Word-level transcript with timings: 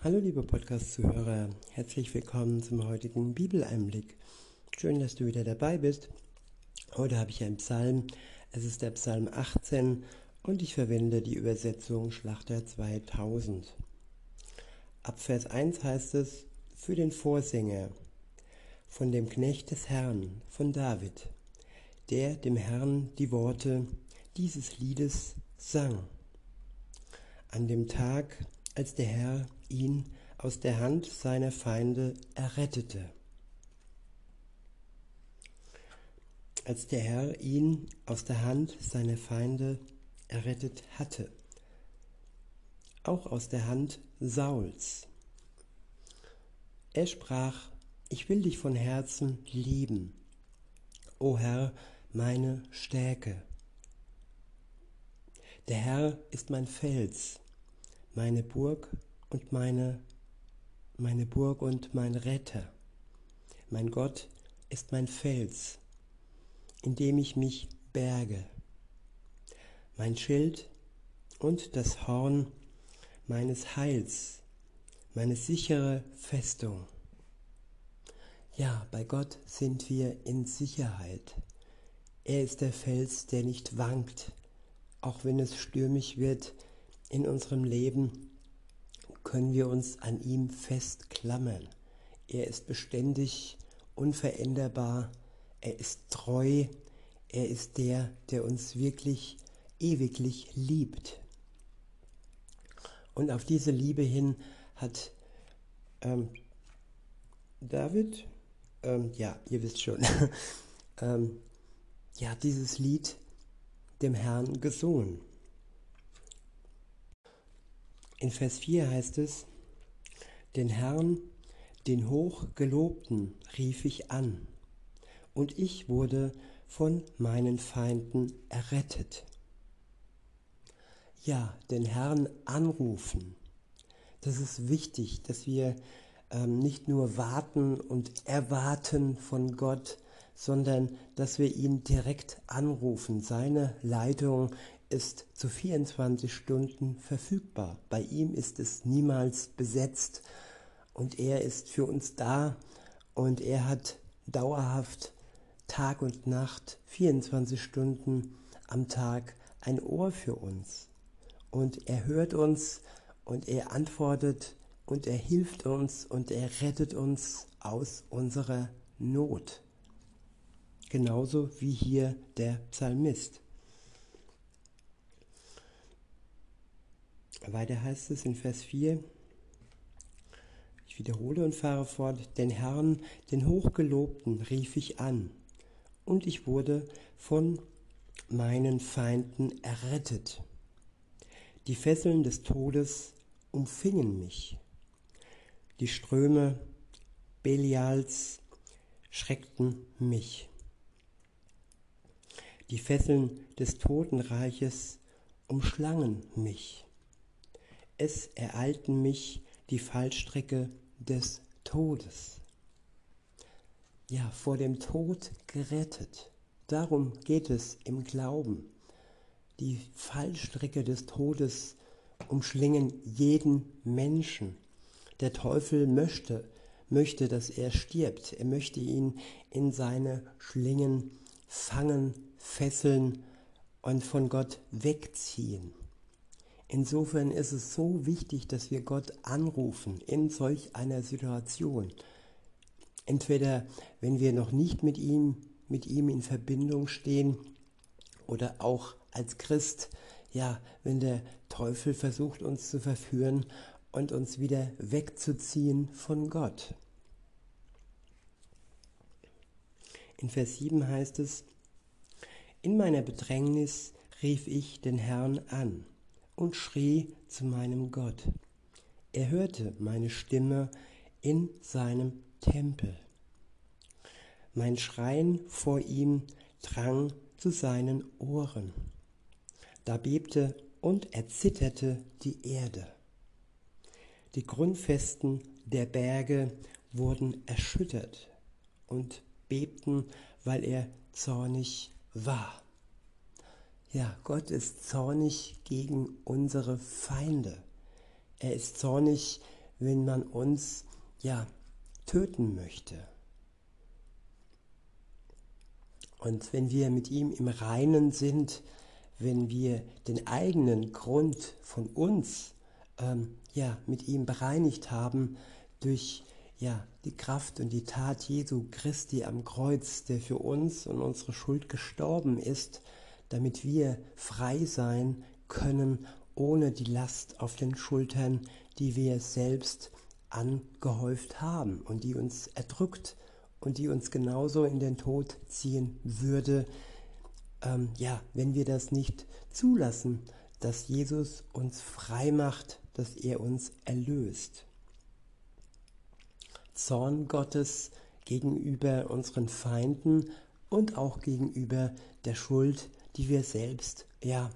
Hallo 0.00 0.20
liebe 0.20 0.44
Podcast-Zuhörer, 0.44 1.50
herzlich 1.72 2.14
willkommen 2.14 2.62
zum 2.62 2.86
heutigen 2.86 3.34
Bibeleinblick. 3.34 4.14
Schön, 4.78 5.00
dass 5.00 5.16
du 5.16 5.26
wieder 5.26 5.42
dabei 5.42 5.76
bist. 5.76 6.08
Heute 6.96 7.18
habe 7.18 7.30
ich 7.30 7.42
einen 7.42 7.56
Psalm, 7.56 8.06
es 8.52 8.62
ist 8.62 8.82
der 8.82 8.92
Psalm 8.92 9.28
18 9.28 10.04
und 10.44 10.62
ich 10.62 10.74
verwende 10.74 11.20
die 11.20 11.34
Übersetzung 11.34 12.12
Schlachter 12.12 12.64
2000. 12.64 13.74
Ab 15.02 15.18
Vers 15.18 15.46
1 15.46 15.82
heißt 15.82 16.14
es, 16.14 16.44
für 16.76 16.94
den 16.94 17.10
Vorsänger, 17.10 17.88
von 18.86 19.10
dem 19.10 19.28
Knecht 19.28 19.72
des 19.72 19.88
Herrn, 19.88 20.42
von 20.48 20.72
David, 20.72 21.28
der 22.10 22.36
dem 22.36 22.56
Herrn 22.56 23.10
die 23.18 23.32
Worte 23.32 23.84
dieses 24.36 24.78
Liedes 24.78 25.34
sang. 25.56 26.04
An 27.50 27.66
dem 27.66 27.88
Tag, 27.88 28.38
als 28.78 28.94
der 28.94 29.06
Herr 29.06 29.48
ihn 29.68 30.04
aus 30.36 30.60
der 30.60 30.78
Hand 30.78 31.04
seiner 31.04 31.50
Feinde 31.50 32.14
errettete. 32.36 33.10
Als 36.64 36.86
der 36.86 37.00
Herr 37.00 37.40
ihn 37.40 37.88
aus 38.06 38.22
der 38.22 38.42
Hand 38.42 38.76
seiner 38.80 39.16
Feinde 39.16 39.80
errettet 40.28 40.84
hatte, 40.96 41.28
auch 43.02 43.26
aus 43.26 43.48
der 43.48 43.66
Hand 43.66 43.98
Sauls. 44.20 45.08
Er 46.92 47.08
sprach, 47.08 47.72
ich 48.10 48.28
will 48.28 48.42
dich 48.42 48.58
von 48.58 48.76
Herzen 48.76 49.44
lieben, 49.50 50.12
o 51.18 51.36
Herr, 51.36 51.74
meine 52.12 52.62
Stärke. 52.70 53.42
Der 55.66 55.78
Herr 55.78 56.18
ist 56.30 56.50
mein 56.50 56.68
Fels, 56.68 57.40
meine 58.14 58.42
Burg 58.42 58.88
und 59.30 59.52
meine, 59.52 60.00
meine 60.96 61.26
Burg 61.26 61.62
und 61.62 61.94
mein 61.94 62.14
Retter. 62.14 62.72
Mein 63.70 63.90
Gott 63.90 64.28
ist 64.70 64.92
mein 64.92 65.06
Fels, 65.06 65.78
in 66.82 66.94
dem 66.94 67.18
ich 67.18 67.36
mich 67.36 67.68
berge. 67.92 68.44
Mein 69.96 70.16
Schild 70.16 70.68
und 71.38 71.76
das 71.76 72.06
Horn 72.06 72.50
meines 73.26 73.76
Heils, 73.76 74.40
meine 75.14 75.36
sichere 75.36 76.04
Festung. 76.14 76.86
Ja, 78.56 78.86
bei 78.90 79.04
Gott 79.04 79.38
sind 79.46 79.88
wir 79.88 80.26
in 80.26 80.44
Sicherheit. 80.44 81.36
Er 82.24 82.42
ist 82.42 82.60
der 82.60 82.72
Fels, 82.72 83.26
der 83.26 83.44
nicht 83.44 83.78
wankt, 83.78 84.32
auch 85.00 85.24
wenn 85.24 85.38
es 85.38 85.56
stürmisch 85.56 86.16
wird 86.16 86.54
in 87.08 87.26
unserem 87.26 87.64
Leben 87.64 88.30
können 89.24 89.52
wir 89.52 89.68
uns 89.68 90.00
an 90.00 90.20
ihm 90.20 90.50
festklammern. 90.50 91.68
Er 92.28 92.46
ist 92.46 92.66
beständig, 92.66 93.58
unveränderbar, 93.94 95.10
er 95.60 95.78
ist 95.78 96.00
treu, 96.10 96.64
er 97.28 97.48
ist 97.48 97.78
der, 97.78 98.10
der 98.30 98.44
uns 98.44 98.76
wirklich 98.76 99.36
ewiglich 99.80 100.48
liebt. 100.54 101.20
Und 103.14 103.30
auf 103.30 103.44
diese 103.44 103.70
Liebe 103.70 104.02
hin 104.02 104.36
hat 104.76 105.12
ähm, 106.00 106.30
David, 107.60 108.26
ähm, 108.82 109.12
ja, 109.16 109.38
ihr 109.50 109.62
wisst 109.62 109.82
schon, 109.82 109.98
ähm, 111.00 111.40
ja, 112.16 112.34
dieses 112.36 112.78
Lied 112.78 113.16
dem 114.02 114.14
Herrn 114.14 114.60
gesungen. 114.60 115.20
In 118.20 118.30
Vers 118.32 118.58
4 118.58 118.90
heißt 118.90 119.18
es, 119.18 119.46
den 120.56 120.68
Herrn, 120.68 121.18
den 121.86 122.10
Hochgelobten, 122.10 123.34
rief 123.56 123.84
ich 123.84 124.10
an, 124.10 124.48
und 125.34 125.56
ich 125.56 125.88
wurde 125.88 126.32
von 126.66 127.04
meinen 127.16 127.58
Feinden 127.58 128.32
errettet. 128.48 129.24
Ja, 131.22 131.56
den 131.70 131.84
Herrn 131.84 132.28
anrufen. 132.44 133.36
Das 134.22 134.38
ist 134.40 134.68
wichtig, 134.68 135.22
dass 135.22 135.46
wir 135.46 135.76
ähm, 136.30 136.58
nicht 136.58 136.88
nur 136.88 137.16
warten 137.16 137.80
und 137.80 138.26
erwarten 138.26 139.16
von 139.16 139.56
Gott, 139.56 139.96
sondern 140.34 140.90
dass 141.14 141.38
wir 141.38 141.54
ihn 141.54 141.84
direkt 141.84 142.40
anrufen. 142.48 143.20
Seine 143.20 143.76
Leitung 143.82 144.50
ist 144.90 145.26
zu 145.34 145.48
24 145.48 146.32
Stunden 146.32 146.96
verfügbar. 146.96 147.78
Bei 147.90 148.00
ihm 148.00 148.34
ist 148.34 148.58
es 148.58 148.84
niemals 148.84 149.48
besetzt 149.48 150.22
und 150.94 151.18
er 151.18 151.42
ist 151.42 151.68
für 151.68 151.84
uns 151.84 152.16
da 152.16 152.56
und 153.14 153.40
er 153.40 153.68
hat 153.68 153.98
dauerhaft 154.26 155.12
Tag 155.66 156.02
und 156.02 156.26
Nacht, 156.26 156.78
24 156.86 157.62
Stunden 157.62 158.34
am 158.66 158.88
Tag 158.88 159.34
ein 159.60 159.80
Ohr 159.80 160.12
für 160.12 160.34
uns. 160.34 160.88
Und 161.50 161.88
er 161.88 162.06
hört 162.06 162.34
uns 162.34 162.80
und 163.24 163.48
er 163.48 163.72
antwortet 163.72 164.56
und 164.86 165.06
er 165.06 165.16
hilft 165.16 165.66
uns 165.66 166.06
und 166.06 166.30
er 166.30 166.48
rettet 166.62 166.94
uns 166.94 167.46
aus 167.60 168.04
unserer 168.08 168.70
Not. 168.98 169.62
Genauso 170.88 171.50
wie 171.60 171.72
hier 171.72 172.16
der 172.38 172.60
Psalmist. 172.70 173.40
Weiter 177.52 177.82
heißt 177.82 178.10
es 178.10 178.24
in 178.24 178.34
Vers 178.34 178.62
4, 178.62 179.02
ich 180.86 180.98
wiederhole 180.98 181.44
und 181.44 181.54
fahre 181.54 181.84
fort, 181.84 182.18
den 182.38 182.50
Herrn, 182.50 183.00
den 183.30 183.46
Hochgelobten, 183.46 184.40
rief 184.42 184.76
ich 184.76 184.98
an, 184.98 185.30
und 186.04 186.26
ich 186.26 186.46
wurde 186.46 186.88
von 187.16 187.60
meinen 188.28 188.80
Feinden 188.80 189.62
errettet. 189.62 190.42
Die 191.66 191.74
Fesseln 191.74 192.22
des 192.22 192.42
Todes 192.42 193.12
umfingen 193.50 194.18
mich. 194.18 194.56
Die 195.80 195.88
Ströme 195.88 196.58
Belials 197.42 198.40
schreckten 199.10 199.86
mich. 199.98 200.48
Die 202.70 202.78
Fesseln 202.78 203.44
des 203.58 203.78
Totenreiches 203.78 204.98
umschlangen 205.46 206.24
mich 206.34 206.87
es 207.98 208.28
ereilten 208.36 209.02
mich 209.02 209.42
die 209.70 209.78
Fallstrecke 209.78 210.70
des 210.98 211.42
Todes. 211.64 212.40
Ja, 214.08 214.30
vor 214.30 214.56
dem 214.56 214.78
Tod 214.78 215.32
gerettet. 215.48 216.30
Darum 216.68 217.12
geht 217.24 217.50
es 217.50 217.76
im 217.84 218.04
Glauben. 218.04 218.70
Die 219.60 219.80
Fallstrecke 219.94 220.84
des 220.84 221.06
Todes 221.06 221.76
umschlingen 222.28 222.92
jeden 223.04 223.70
Menschen. 223.84 224.56
Der 225.20 225.32
Teufel 225.32 225.86
möchte, 225.86 226.48
möchte, 226.88 227.28
dass 227.28 227.50
er 227.50 227.70
stirbt. 227.70 228.32
Er 228.32 228.44
möchte 228.44 228.80
ihn 228.80 229.18
in 229.50 229.72
seine 229.72 230.22
Schlingen 230.38 231.10
fangen, 231.48 232.14
fesseln 232.38 233.24
und 233.82 234.04
von 234.04 234.28
Gott 234.28 234.60
wegziehen. 234.70 235.74
Insofern 236.70 237.30
ist 237.30 237.52
es 237.52 237.72
so 237.72 238.04
wichtig, 238.04 238.46
dass 238.46 238.70
wir 238.70 238.82
Gott 238.82 239.12
anrufen 239.22 240.00
in 240.06 240.28
solch 240.28 240.76
einer 240.76 241.02
Situation. 241.02 241.90
Entweder 243.06 243.66
wenn 244.02 244.20
wir 244.20 244.34
noch 244.34 244.52
nicht 244.52 244.82
mit 244.82 244.98
ihm, 244.98 245.36
mit 245.68 245.86
ihm 245.86 246.10
in 246.10 246.20
Verbindung 246.20 246.86
stehen 246.86 247.38
oder 248.26 248.56
auch 248.58 248.96
als 249.12 249.38
Christ, 249.38 249.88
ja, 250.30 250.60
wenn 250.84 251.00
der 251.00 251.22
Teufel 251.48 251.94
versucht 251.94 252.42
uns 252.42 252.70
zu 252.70 252.80
verführen 252.80 253.46
und 253.90 254.12
uns 254.12 254.38
wieder 254.38 254.70
wegzuziehen 254.76 255.88
von 255.88 256.28
Gott. 256.28 256.74
In 260.18 260.28
Vers 260.28 260.58
7 260.58 260.86
heißt 260.86 261.18
es, 261.20 261.44
in 262.60 262.76
meiner 262.76 263.00
Bedrängnis 263.00 263.94
rief 264.22 264.46
ich 264.48 264.82
den 264.82 264.98
Herrn 264.98 265.40
an 265.48 265.86
und 266.38 266.54
schrie 266.54 267.08
zu 267.26 267.44
meinem 267.44 267.90
Gott. 267.90 268.28
Er 269.12 269.28
hörte 269.28 269.74
meine 269.80 270.08
Stimme 270.08 270.70
in 271.20 271.50
seinem 271.60 272.12
Tempel. 272.40 272.96
Mein 274.54 274.76
Schreien 274.76 275.40
vor 275.48 275.80
ihm 275.80 276.22
drang 276.62 277.12
zu 277.36 277.50
seinen 277.50 278.04
Ohren. 278.18 278.72
Da 279.84 279.96
bebte 279.96 280.56
und 280.80 281.12
erzitterte 281.12 282.04
die 282.22 282.46
Erde. 282.46 282.86
Die 284.36 284.46
Grundfesten 284.46 285.42
der 285.64 285.86
Berge 285.86 286.52
wurden 286.92 287.42
erschüttert 287.46 288.28
und 288.86 289.22
bebten, 289.48 290.04
weil 290.44 290.64
er 290.64 290.88
zornig 291.10 291.90
war. 292.14 292.62
Ja, 293.90 294.14
Gott 294.22 294.50
ist 294.50 294.86
zornig 294.86 295.56
gegen 295.64 296.18
unsere 296.24 296.76
Feinde. 296.78 297.56
Er 298.38 298.54
ist 298.54 298.78
zornig, 298.78 299.40
wenn 299.78 300.04
man 300.04 300.22
uns 300.24 300.84
ja 301.20 301.46
töten 302.04 302.54
möchte. 302.54 302.96
Und 306.18 306.52
wenn 306.52 306.70
wir 306.70 306.90
mit 306.90 307.10
ihm 307.10 307.32
im 307.32 307.48
Reinen 307.48 308.12
sind, 308.12 308.62
wenn 309.18 309.48
wir 309.48 309.82
den 310.06 310.26
eigenen 310.26 310.92
Grund 310.92 311.54
von 311.62 311.86
uns 311.86 312.52
ähm, 312.98 313.38
ja, 313.54 313.78
mit 313.86 314.06
ihm 314.06 314.26
bereinigt 314.26 314.90
haben 314.90 315.38
durch 315.80 316.24
ja, 316.58 316.86
die 317.04 317.16
Kraft 317.16 317.58
und 317.58 317.70
die 317.70 317.84
Tat 317.84 318.24
Jesu 318.24 318.66
Christi 318.70 319.24
am 319.24 319.44
Kreuz, 319.44 320.04
der 320.04 320.20
für 320.20 320.38
uns 320.38 320.86
und 320.86 321.00
unsere 321.00 321.32
Schuld 321.32 321.68
gestorben 321.68 322.36
ist, 322.36 322.82
damit 323.28 323.64
wir 323.64 323.98
frei 324.16 324.64
sein 324.64 325.24
können, 325.48 326.06
ohne 326.34 326.72
die 326.72 326.84
Last 326.84 327.40
auf 327.40 327.56
den 327.56 327.76
Schultern, 327.76 328.40
die 328.78 328.96
wir 328.96 329.20
selbst 329.20 329.90
angehäuft 330.30 331.40
haben 331.40 331.80
und 331.80 332.04
die 332.04 332.14
uns 332.14 332.48
erdrückt 332.48 333.16
und 333.60 333.78
die 333.78 333.88
uns 333.88 334.10
genauso 334.10 334.64
in 334.64 334.78
den 334.78 334.96
Tod 334.96 335.36
ziehen 335.48 335.98
würde, 336.04 336.66
ähm, 337.62 337.90
ja, 337.96 338.22
wenn 338.34 338.54
wir 338.54 338.64
das 338.64 338.92
nicht 338.92 339.26
zulassen, 339.50 340.22
dass 340.60 340.88
Jesus 340.88 341.44
uns 341.52 341.80
frei 341.80 342.30
macht, 342.30 342.80
dass 342.94 343.16
er 343.16 343.40
uns 343.40 343.72
erlöst. 343.84 344.64
Zorn 346.74 347.26
Gottes 347.26 347.90
gegenüber 348.24 349.10
unseren 349.10 349.48
Feinden 349.48 350.30
und 350.68 350.96
auch 350.96 351.20
gegenüber 351.20 351.92
der 352.24 352.34
Schuld, 352.34 352.90
die 353.18 353.28
wir 353.28 353.42
selbst 353.42 354.06
ja 354.22 354.50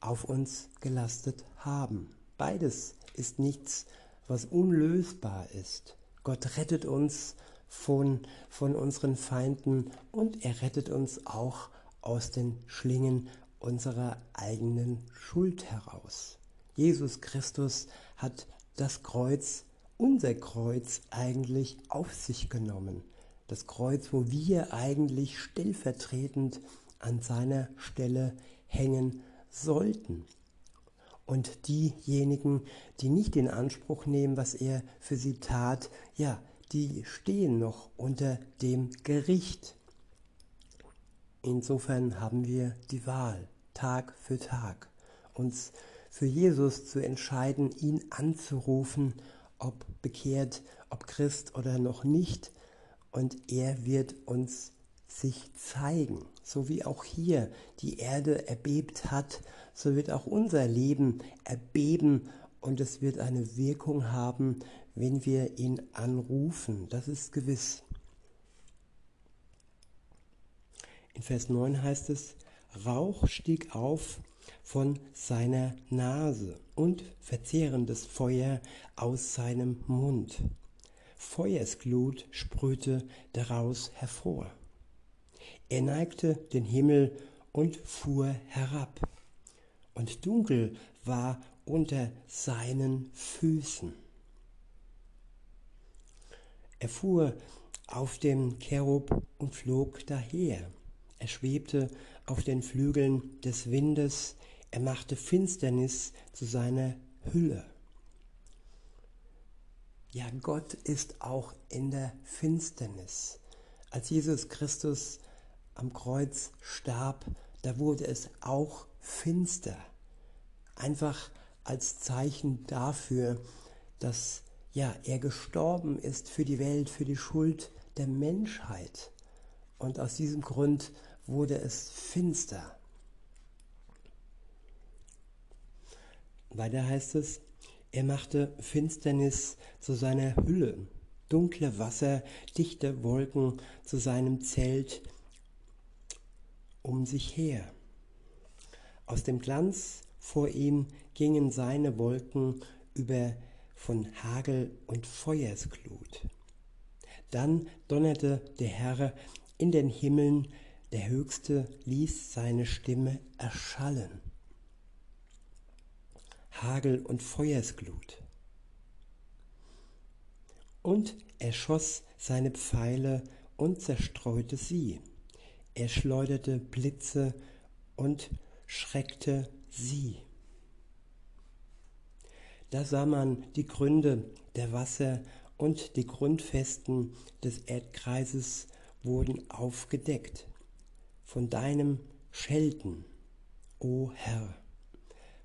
auf 0.00 0.24
uns 0.24 0.68
gelastet 0.80 1.44
haben. 1.58 2.10
Beides 2.36 2.94
ist 3.14 3.38
nichts, 3.38 3.86
was 4.26 4.44
unlösbar 4.44 5.46
ist. 5.52 5.96
Gott 6.24 6.56
rettet 6.56 6.84
uns 6.84 7.36
von, 7.68 8.20
von 8.48 8.74
unseren 8.74 9.16
Feinden 9.16 9.90
und 10.10 10.44
er 10.44 10.60
rettet 10.62 10.88
uns 10.88 11.26
auch 11.26 11.70
aus 12.02 12.32
den 12.32 12.58
Schlingen 12.66 13.28
unserer 13.60 14.16
eigenen 14.32 14.98
Schuld 15.12 15.70
heraus. 15.70 16.38
Jesus 16.74 17.20
Christus 17.20 17.86
hat 18.16 18.48
das 18.76 19.02
Kreuz, 19.02 19.64
unser 19.96 20.34
Kreuz 20.34 21.02
eigentlich 21.10 21.76
auf 21.88 22.12
sich 22.12 22.48
genommen. 22.48 23.04
Das 23.46 23.66
Kreuz, 23.66 24.12
wo 24.12 24.30
wir 24.30 24.72
eigentlich 24.72 25.38
stellvertretend 25.38 26.60
an 27.00 27.20
seiner 27.20 27.68
Stelle 27.76 28.36
hängen 28.66 29.22
sollten. 29.48 30.24
Und 31.26 31.68
diejenigen, 31.68 32.62
die 33.00 33.08
nicht 33.08 33.36
in 33.36 33.48
Anspruch 33.48 34.06
nehmen, 34.06 34.36
was 34.36 34.54
er 34.54 34.82
für 34.98 35.16
sie 35.16 35.34
tat, 35.34 35.90
ja, 36.16 36.40
die 36.72 37.04
stehen 37.04 37.58
noch 37.58 37.90
unter 37.96 38.38
dem 38.62 38.90
Gericht. 39.02 39.76
Insofern 41.42 42.20
haben 42.20 42.46
wir 42.46 42.76
die 42.90 43.06
Wahl, 43.06 43.48
Tag 43.74 44.14
für 44.18 44.38
Tag, 44.38 44.88
uns 45.34 45.72
für 46.10 46.26
Jesus 46.26 46.86
zu 46.86 46.98
entscheiden, 46.98 47.70
ihn 47.78 48.04
anzurufen, 48.10 49.14
ob 49.58 49.86
bekehrt, 50.02 50.62
ob 50.90 51.06
Christ 51.06 51.56
oder 51.56 51.78
noch 51.78 52.04
nicht. 52.04 52.52
Und 53.12 53.36
er 53.50 53.84
wird 53.84 54.14
uns 54.26 54.72
sich 55.10 55.50
zeigen. 55.54 56.24
So 56.42 56.68
wie 56.68 56.84
auch 56.84 57.04
hier 57.04 57.50
die 57.80 57.98
Erde 57.98 58.48
erbebt 58.48 59.10
hat, 59.10 59.40
so 59.74 59.96
wird 59.96 60.10
auch 60.10 60.26
unser 60.26 60.66
Leben 60.66 61.18
erbeben 61.44 62.30
und 62.60 62.80
es 62.80 63.02
wird 63.02 63.18
eine 63.18 63.56
Wirkung 63.56 64.12
haben, 64.12 64.60
wenn 64.94 65.24
wir 65.24 65.58
ihn 65.58 65.82
anrufen. 65.92 66.88
Das 66.88 67.08
ist 67.08 67.32
gewiss. 67.32 67.82
In 71.14 71.22
Vers 71.22 71.48
9 71.48 71.82
heißt 71.82 72.10
es, 72.10 72.34
Rauch 72.86 73.26
stieg 73.26 73.74
auf 73.74 74.20
von 74.62 74.98
seiner 75.12 75.74
Nase 75.88 76.60
und 76.74 77.02
verzehrendes 77.20 78.06
Feuer 78.06 78.60
aus 78.96 79.34
seinem 79.34 79.82
Mund. 79.86 80.40
Feuersglut 81.16 82.26
sprühte 82.30 83.04
daraus 83.32 83.90
hervor. 83.94 84.50
Er 85.70 85.82
neigte 85.82 86.34
den 86.34 86.64
Himmel 86.64 87.16
und 87.52 87.76
fuhr 87.76 88.26
herab, 88.48 89.08
und 89.94 90.26
dunkel 90.26 90.76
war 91.04 91.40
unter 91.64 92.10
seinen 92.26 93.10
Füßen. 93.12 93.94
Er 96.80 96.88
fuhr 96.88 97.36
auf 97.86 98.18
dem 98.18 98.58
Cherub 98.58 99.22
und 99.38 99.54
flog 99.54 100.04
daher. 100.06 100.70
Er 101.20 101.28
schwebte 101.28 101.88
auf 102.26 102.42
den 102.42 102.62
Flügeln 102.62 103.40
des 103.42 103.70
Windes, 103.70 104.34
er 104.72 104.80
machte 104.80 105.14
Finsternis 105.14 106.12
zu 106.32 106.46
seiner 106.46 106.96
Hülle. 107.32 107.64
Ja, 110.10 110.26
Gott 110.40 110.74
ist 110.74 111.20
auch 111.20 111.54
in 111.68 111.92
der 111.92 112.12
Finsternis. 112.24 113.38
Als 113.90 114.10
Jesus 114.10 114.48
Christus 114.48 115.20
am 115.80 115.92
Kreuz 115.92 116.52
starb, 116.60 117.24
da 117.62 117.78
wurde 117.78 118.06
es 118.06 118.30
auch 118.40 118.86
finster. 119.00 119.76
Einfach 120.76 121.30
als 121.64 121.98
Zeichen 122.00 122.66
dafür, 122.66 123.40
dass 123.98 124.42
ja, 124.72 124.94
er 125.04 125.18
gestorben 125.18 125.98
ist 125.98 126.28
für 126.28 126.44
die 126.44 126.58
Welt, 126.58 126.88
für 126.88 127.04
die 127.04 127.16
Schuld 127.16 127.72
der 127.96 128.06
Menschheit. 128.06 129.10
Und 129.78 129.98
aus 129.98 130.16
diesem 130.16 130.42
Grund 130.42 130.92
wurde 131.26 131.58
es 131.58 131.90
finster. 131.90 132.76
Weiter 136.50 136.86
heißt 136.86 137.14
es, 137.14 137.40
er 137.92 138.04
machte 138.04 138.54
Finsternis 138.60 139.56
zu 139.80 139.94
seiner 139.94 140.36
Hülle, 140.36 140.86
dunkle 141.28 141.78
Wasser, 141.78 142.22
dichte 142.56 143.02
Wolken 143.02 143.60
zu 143.84 143.98
seinem 143.98 144.40
Zelt 144.40 145.02
um 146.90 147.06
sich 147.06 147.36
her. 147.36 147.72
Aus 149.06 149.22
dem 149.22 149.38
Glanz 149.38 150.02
vor 150.18 150.48
ihm 150.48 150.88
gingen 151.14 151.52
seine 151.52 151.98
Wolken 151.98 152.62
über 152.94 153.34
von 153.76 154.08
Hagel 154.22 154.76
und 154.88 155.06
Feuersglut. 155.06 156.26
Dann 157.30 157.68
donnerte 157.86 158.42
der 158.58 158.68
Herr 158.68 159.14
in 159.56 159.70
den 159.70 159.88
Himmeln 159.88 160.48
der 160.90 161.08
Höchste 161.08 161.68
ließ 161.84 162.32
seine 162.32 162.66
Stimme 162.66 163.20
erschallen. 163.38 164.20
Hagel 166.50 167.06
und 167.06 167.22
Feuersglut. 167.22 168.20
Und 170.82 171.14
er 171.38 171.52
schoss 171.52 172.02
seine 172.18 172.50
Pfeile 172.50 173.22
und 173.56 173.80
zerstreute 173.80 174.56
sie. 174.56 175.00
Er 175.80 175.88
schleuderte 175.88 176.58
Blitze 176.58 177.32
und 177.96 178.28
schreckte 178.66 179.48
sie. 179.70 180.18
Da 182.68 182.84
sah 182.84 183.06
man 183.06 183.46
die 183.56 183.64
Gründe 183.64 184.30
der 184.56 184.72
Wasser 184.72 185.22
und 185.56 185.96
die 185.96 186.06
Grundfesten 186.06 187.16
des 187.42 187.60
Erdkreises 187.60 188.66
wurden 189.02 189.50
aufgedeckt 189.50 190.46
von 191.24 191.48
deinem 191.48 191.98
Schelten, 192.30 193.06
o 193.78 194.10
Herr, 194.12 194.54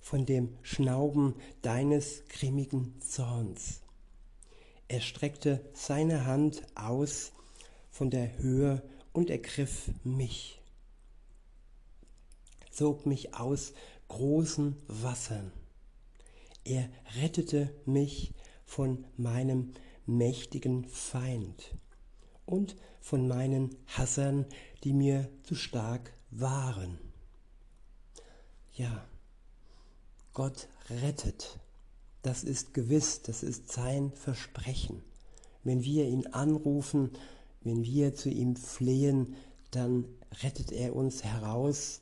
von 0.01 0.25
dem 0.25 0.49
Schnauben 0.63 1.35
deines 1.61 2.25
grimmigen 2.27 2.99
Zorns. 2.99 3.79
Er 4.89 4.99
streckte 4.99 5.61
seine 5.73 6.25
Hand 6.25 6.61
aus 6.75 7.31
von 7.89 8.09
der 8.09 8.37
Höhe 8.39 8.83
und 9.15 9.29
ergriff 9.29 9.89
mich, 10.03 10.61
zog 12.69 13.05
mich 13.05 13.33
aus 13.33 13.71
großen 14.09 14.75
Wassern. 14.87 15.53
Er 16.65 16.89
rettete 17.21 17.73
mich 17.85 18.33
von 18.65 19.05
meinem 19.15 19.71
mächtigen 20.05 20.83
Feind 20.89 21.75
und 22.45 22.75
von 22.99 23.25
meinen 23.25 23.77
Hassern, 23.87 24.45
die 24.83 24.91
mir 24.91 25.29
zu 25.43 25.55
stark 25.55 26.11
waren. 26.31 26.99
Ja, 28.73 29.07
Gott 30.33 30.67
rettet. 30.89 31.57
Das 32.21 32.43
ist 32.43 32.73
gewiss, 32.73 33.21
das 33.21 33.43
ist 33.43 33.71
sein 33.71 34.11
Versprechen. 34.11 35.03
Wenn 35.63 35.83
wir 35.83 36.05
ihn 36.05 36.27
anrufen, 36.27 37.11
wenn 37.65 37.83
wir 37.83 38.15
zu 38.15 38.29
ihm 38.29 38.55
flehen, 38.55 39.35
dann 39.71 40.05
rettet 40.43 40.71
er 40.71 40.95
uns 40.95 41.23
heraus 41.23 42.01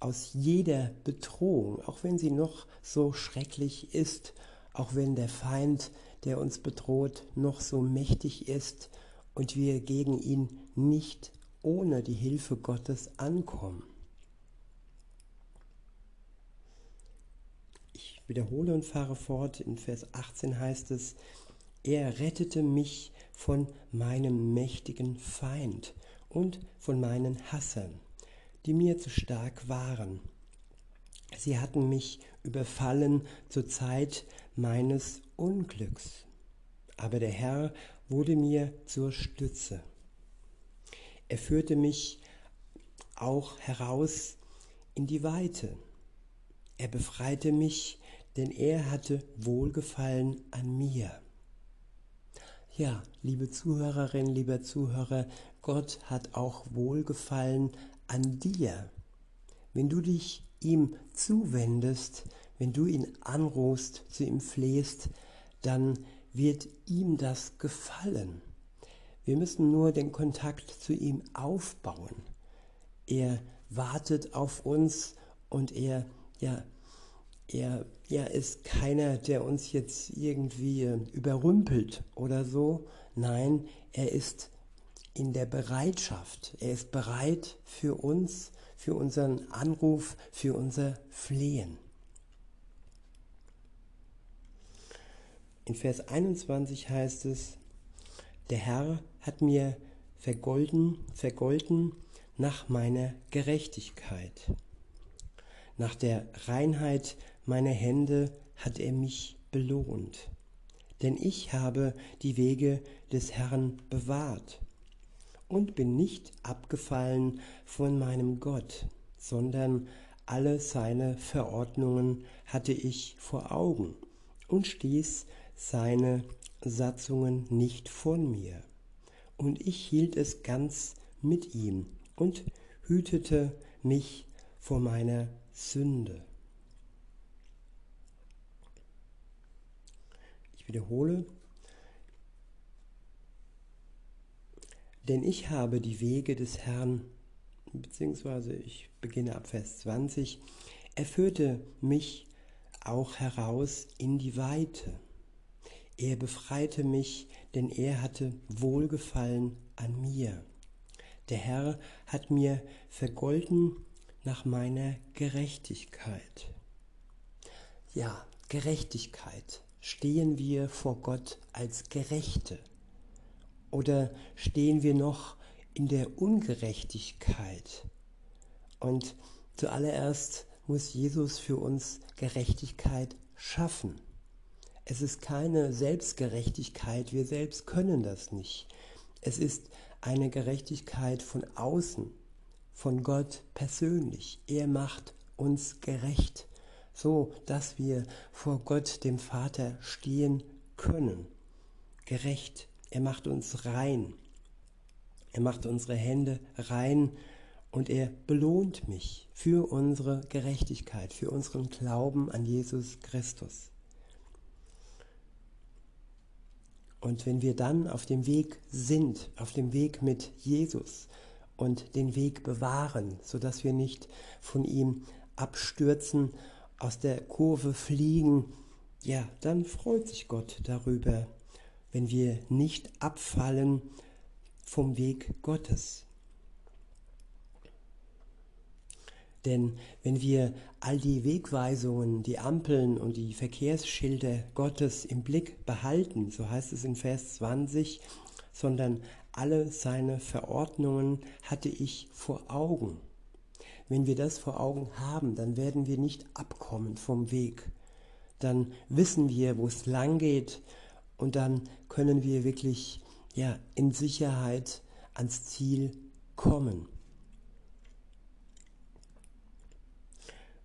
aus 0.00 0.30
jeder 0.32 0.92
Bedrohung, 1.04 1.80
auch 1.82 2.02
wenn 2.02 2.18
sie 2.18 2.30
noch 2.30 2.66
so 2.82 3.12
schrecklich 3.12 3.94
ist, 3.94 4.32
auch 4.72 4.94
wenn 4.94 5.14
der 5.14 5.28
Feind, 5.28 5.90
der 6.24 6.38
uns 6.38 6.58
bedroht, 6.58 7.24
noch 7.34 7.60
so 7.60 7.80
mächtig 7.80 8.48
ist 8.48 8.90
und 9.34 9.56
wir 9.56 9.80
gegen 9.80 10.18
ihn 10.18 10.48
nicht 10.74 11.32
ohne 11.62 12.02
die 12.02 12.14
Hilfe 12.14 12.56
Gottes 12.56 13.10
ankommen. 13.18 13.82
Ich 17.92 18.22
wiederhole 18.26 18.72
und 18.72 18.84
fahre 18.84 19.16
fort. 19.16 19.60
In 19.60 19.76
Vers 19.76 20.06
18 20.14 20.58
heißt 20.58 20.92
es, 20.92 21.16
er 21.82 22.20
rettete 22.20 22.62
mich 22.62 23.12
von 23.38 23.68
meinem 23.92 24.52
mächtigen 24.52 25.14
Feind 25.14 25.94
und 26.28 26.58
von 26.80 26.98
meinen 26.98 27.40
Hassern, 27.52 28.00
die 28.66 28.74
mir 28.74 28.98
zu 28.98 29.10
stark 29.10 29.68
waren. 29.68 30.20
Sie 31.36 31.56
hatten 31.56 31.88
mich 31.88 32.18
überfallen 32.42 33.28
zur 33.48 33.68
Zeit 33.68 34.24
meines 34.56 35.22
Unglücks. 35.36 36.26
Aber 36.96 37.20
der 37.20 37.30
Herr 37.30 37.72
wurde 38.08 38.34
mir 38.34 38.74
zur 38.86 39.12
Stütze. 39.12 39.84
Er 41.28 41.38
führte 41.38 41.76
mich 41.76 42.18
auch 43.14 43.56
heraus 43.60 44.36
in 44.96 45.06
die 45.06 45.22
Weite. 45.22 45.78
Er 46.76 46.88
befreite 46.88 47.52
mich, 47.52 48.00
denn 48.36 48.50
er 48.50 48.90
hatte 48.90 49.22
Wohlgefallen 49.36 50.42
an 50.50 50.76
mir. 50.76 51.22
Ja, 52.78 53.02
liebe 53.24 53.50
Zuhörerinnen, 53.50 54.36
lieber 54.36 54.62
Zuhörer, 54.62 55.26
Gott 55.62 55.98
hat 56.04 56.36
auch 56.36 56.64
Wohlgefallen 56.70 57.72
an 58.06 58.38
dir. 58.38 58.88
Wenn 59.74 59.88
du 59.88 60.00
dich 60.00 60.46
ihm 60.60 60.94
zuwendest, 61.12 62.26
wenn 62.56 62.72
du 62.72 62.86
ihn 62.86 63.08
anrufst, 63.20 64.04
zu 64.08 64.22
ihm 64.22 64.40
flehst, 64.40 65.10
dann 65.62 65.98
wird 66.32 66.68
ihm 66.86 67.16
das 67.16 67.58
gefallen. 67.58 68.42
Wir 69.24 69.36
müssen 69.36 69.72
nur 69.72 69.90
den 69.90 70.12
Kontakt 70.12 70.70
zu 70.70 70.92
ihm 70.92 71.24
aufbauen. 71.34 72.22
Er 73.08 73.42
wartet 73.70 74.34
auf 74.34 74.64
uns 74.64 75.16
und 75.48 75.72
er, 75.72 76.06
ja, 76.38 76.62
er, 77.48 77.86
er 78.08 78.30
ist 78.30 78.64
keiner, 78.64 79.16
der 79.16 79.44
uns 79.44 79.72
jetzt 79.72 80.10
irgendwie 80.16 80.84
überrümpelt 81.12 82.02
oder 82.14 82.44
so. 82.44 82.86
Nein, 83.14 83.66
er 83.92 84.12
ist 84.12 84.50
in 85.14 85.32
der 85.32 85.46
Bereitschaft. 85.46 86.56
Er 86.60 86.72
ist 86.72 86.92
bereit 86.92 87.58
für 87.64 87.94
uns, 88.02 88.52
für 88.76 88.94
unseren 88.94 89.50
Anruf, 89.50 90.16
für 90.30 90.54
unser 90.54 90.98
Flehen. 91.10 91.78
In 95.64 95.74
Vers 95.74 96.08
21 96.08 96.88
heißt 96.88 97.26
es, 97.26 97.58
der 98.48 98.58
Herr 98.58 99.02
hat 99.20 99.42
mir 99.42 99.76
vergolden, 100.18 101.04
vergolten 101.14 101.92
nach 102.38 102.68
meiner 102.68 103.14
Gerechtigkeit. 103.30 104.50
Nach 105.76 105.94
der 105.94 106.26
Reinheit 106.46 107.16
meiner 107.48 107.70
Hände 107.70 108.30
hat 108.56 108.78
er 108.78 108.92
mich 108.92 109.38
belohnt. 109.50 110.30
Denn 111.02 111.16
ich 111.16 111.52
habe 111.52 111.94
die 112.22 112.36
Wege 112.36 112.82
des 113.12 113.32
Herrn 113.32 113.80
bewahrt 113.88 114.60
und 115.48 115.74
bin 115.74 115.96
nicht 115.96 116.32
abgefallen 116.42 117.40
von 117.64 117.98
meinem 117.98 118.40
Gott, 118.40 118.86
sondern 119.16 119.88
alle 120.26 120.60
seine 120.60 121.16
Verordnungen 121.16 122.24
hatte 122.44 122.72
ich 122.72 123.16
vor 123.18 123.50
Augen 123.50 123.94
und 124.46 124.66
stieß 124.66 125.26
seine 125.54 126.24
Satzungen 126.62 127.46
nicht 127.50 127.88
von 127.88 128.30
mir. 128.30 128.62
Und 129.36 129.60
ich 129.66 129.76
hielt 129.76 130.16
es 130.16 130.42
ganz 130.42 130.96
mit 131.22 131.54
ihm 131.54 131.86
und 132.14 132.44
hütete 132.82 133.52
mich 133.82 134.26
vor 134.58 134.80
meiner 134.80 135.28
Sünde. 135.52 136.27
Wiederhole, 140.68 141.24
Denn 145.08 145.22
ich 145.22 145.48
habe 145.48 145.80
die 145.80 146.00
Wege 146.00 146.36
des 146.36 146.58
Herrn, 146.58 147.02
beziehungsweise 147.72 148.52
ich 148.52 148.90
beginne 149.00 149.36
ab 149.36 149.46
Vers 149.46 149.78
20, 149.78 150.38
er 150.96 151.06
führte 151.06 151.64
mich 151.80 152.26
auch 152.84 153.16
heraus 153.16 153.88
in 153.96 154.18
die 154.18 154.36
Weite. 154.36 155.00
Er 155.96 156.16
befreite 156.16 156.84
mich, 156.84 157.28
denn 157.54 157.70
er 157.70 158.02
hatte 158.02 158.34
Wohlgefallen 158.48 159.56
an 159.76 159.98
mir. 159.98 160.44
Der 161.30 161.38
Herr 161.38 161.78
hat 162.06 162.30
mir 162.30 162.62
vergolten 162.90 163.76
nach 164.24 164.44
meiner 164.44 164.96
Gerechtigkeit. 165.14 166.52
Ja, 167.94 168.26
Gerechtigkeit. 168.50 169.62
Stehen 169.90 170.36
wir 170.36 170.68
vor 170.68 170.96
Gott 170.96 171.38
als 171.54 171.88
Gerechte? 171.88 172.58
Oder 173.70 174.10
stehen 174.34 174.82
wir 174.82 174.92
noch 174.92 175.36
in 175.72 175.88
der 175.88 176.20
Ungerechtigkeit? 176.20 177.86
Und 178.80 179.14
zuallererst 179.56 180.46
muss 180.66 180.92
Jesus 180.92 181.38
für 181.38 181.56
uns 181.56 182.00
Gerechtigkeit 182.16 183.16
schaffen. 183.34 183.98
Es 184.84 185.00
ist 185.00 185.22
keine 185.22 185.72
Selbstgerechtigkeit, 185.72 187.14
wir 187.14 187.24
selbst 187.24 187.66
können 187.66 188.02
das 188.02 188.30
nicht. 188.30 188.68
Es 189.22 189.38
ist 189.38 189.70
eine 190.02 190.28
Gerechtigkeit 190.28 191.22
von 191.22 191.46
außen, 191.54 192.10
von 192.74 193.02
Gott 193.02 193.42
persönlich. 193.54 194.38
Er 194.48 194.66
macht 194.66 195.14
uns 195.38 195.80
gerecht, 195.80 196.46
so 196.98 197.30
dass 197.46 197.78
wir 197.78 198.02
vor 198.32 198.58
Gott, 198.64 199.04
dem 199.04 199.18
Vater, 199.20 199.78
stehen 199.80 200.42
können. 200.76 201.28
Gerecht 202.06 202.68
er 202.90 203.00
macht 203.00 203.26
uns 203.26 203.64
rein. 203.66 204.14
Er 205.32 205.42
macht 205.42 205.66
unsere 205.66 205.94
Hände 205.94 206.40
rein 206.56 207.12
und 207.70 207.88
er 207.88 208.10
belohnt 208.26 208.88
mich 208.88 209.28
für 209.32 209.70
unsere 209.70 210.22
Gerechtigkeit, 210.28 211.12
für 211.12 211.30
unseren 211.30 211.68
Glauben 211.68 212.32
an 212.32 212.44
Jesus 212.44 212.98
Christus. 213.00 213.70
Und 217.00 217.26
wenn 217.26 217.42
wir 217.42 217.54
dann 217.54 217.86
auf 217.86 218.06
dem 218.06 218.26
Weg 218.26 218.60
sind, 218.70 219.30
auf 219.36 219.52
dem 219.52 219.72
Weg 219.72 220.02
mit 220.02 220.32
Jesus 220.38 221.06
und 221.56 221.94
den 221.94 222.16
Weg 222.16 222.42
bewahren, 222.42 223.20
sodass 223.22 223.62
wir 223.62 223.72
nicht 223.72 224.08
von 224.40 224.64
ihm 224.64 225.04
abstürzen, 225.36 226.32
aus 226.78 226.98
der 226.98 227.20
Kurve 227.20 227.74
fliegen, 227.74 228.52
ja, 229.02 229.28
dann 229.40 229.64
freut 229.64 230.08
sich 230.08 230.28
Gott 230.28 230.60
darüber, 230.64 231.26
wenn 231.92 232.10
wir 232.10 232.38
nicht 232.48 232.90
abfallen 233.00 233.82
vom 234.64 234.96
Weg 234.96 235.34
Gottes. 235.42 236.04
Denn 239.44 239.78
wenn 240.02 240.20
wir 240.20 240.52
all 240.80 240.98
die 240.98 241.24
Wegweisungen, 241.24 242.22
die 242.22 242.38
Ampeln 242.38 242.98
und 242.98 243.16
die 243.16 243.32
Verkehrsschilder 243.32 244.44
Gottes 244.54 245.04
im 245.04 245.22
Blick 245.22 245.64
behalten, 245.64 246.30
so 246.30 246.50
heißt 246.50 246.72
es 246.72 246.84
in 246.84 246.96
Vers 246.96 247.34
20, 247.36 248.00
sondern 248.52 249.00
alle 249.32 249.68
seine 249.68 250.18
Verordnungen 250.18 251.20
hatte 251.42 251.68
ich 251.68 252.08
vor 252.12 252.42
Augen. 252.48 253.00
Wenn 253.88 254.06
wir 254.06 254.16
das 254.16 254.38
vor 254.38 254.60
Augen 254.60 254.90
haben, 254.98 255.34
dann 255.34 255.56
werden 255.56 255.86
wir 255.86 255.98
nicht 255.98 256.26
abkommen 256.34 256.96
vom 256.96 257.30
Weg. 257.30 257.70
Dann 258.38 258.72
wissen 258.88 259.28
wir, 259.28 259.56
wo 259.56 259.66
es 259.66 259.86
lang 259.86 260.18
geht 260.18 260.62
und 261.16 261.36
dann 261.36 261.62
können 261.88 262.22
wir 262.22 262.44
wirklich 262.44 263.00
ja, 263.34 263.58
in 263.74 263.92
Sicherheit 263.92 264.82
ans 265.14 265.44
Ziel 265.44 265.96
kommen. 266.36 266.88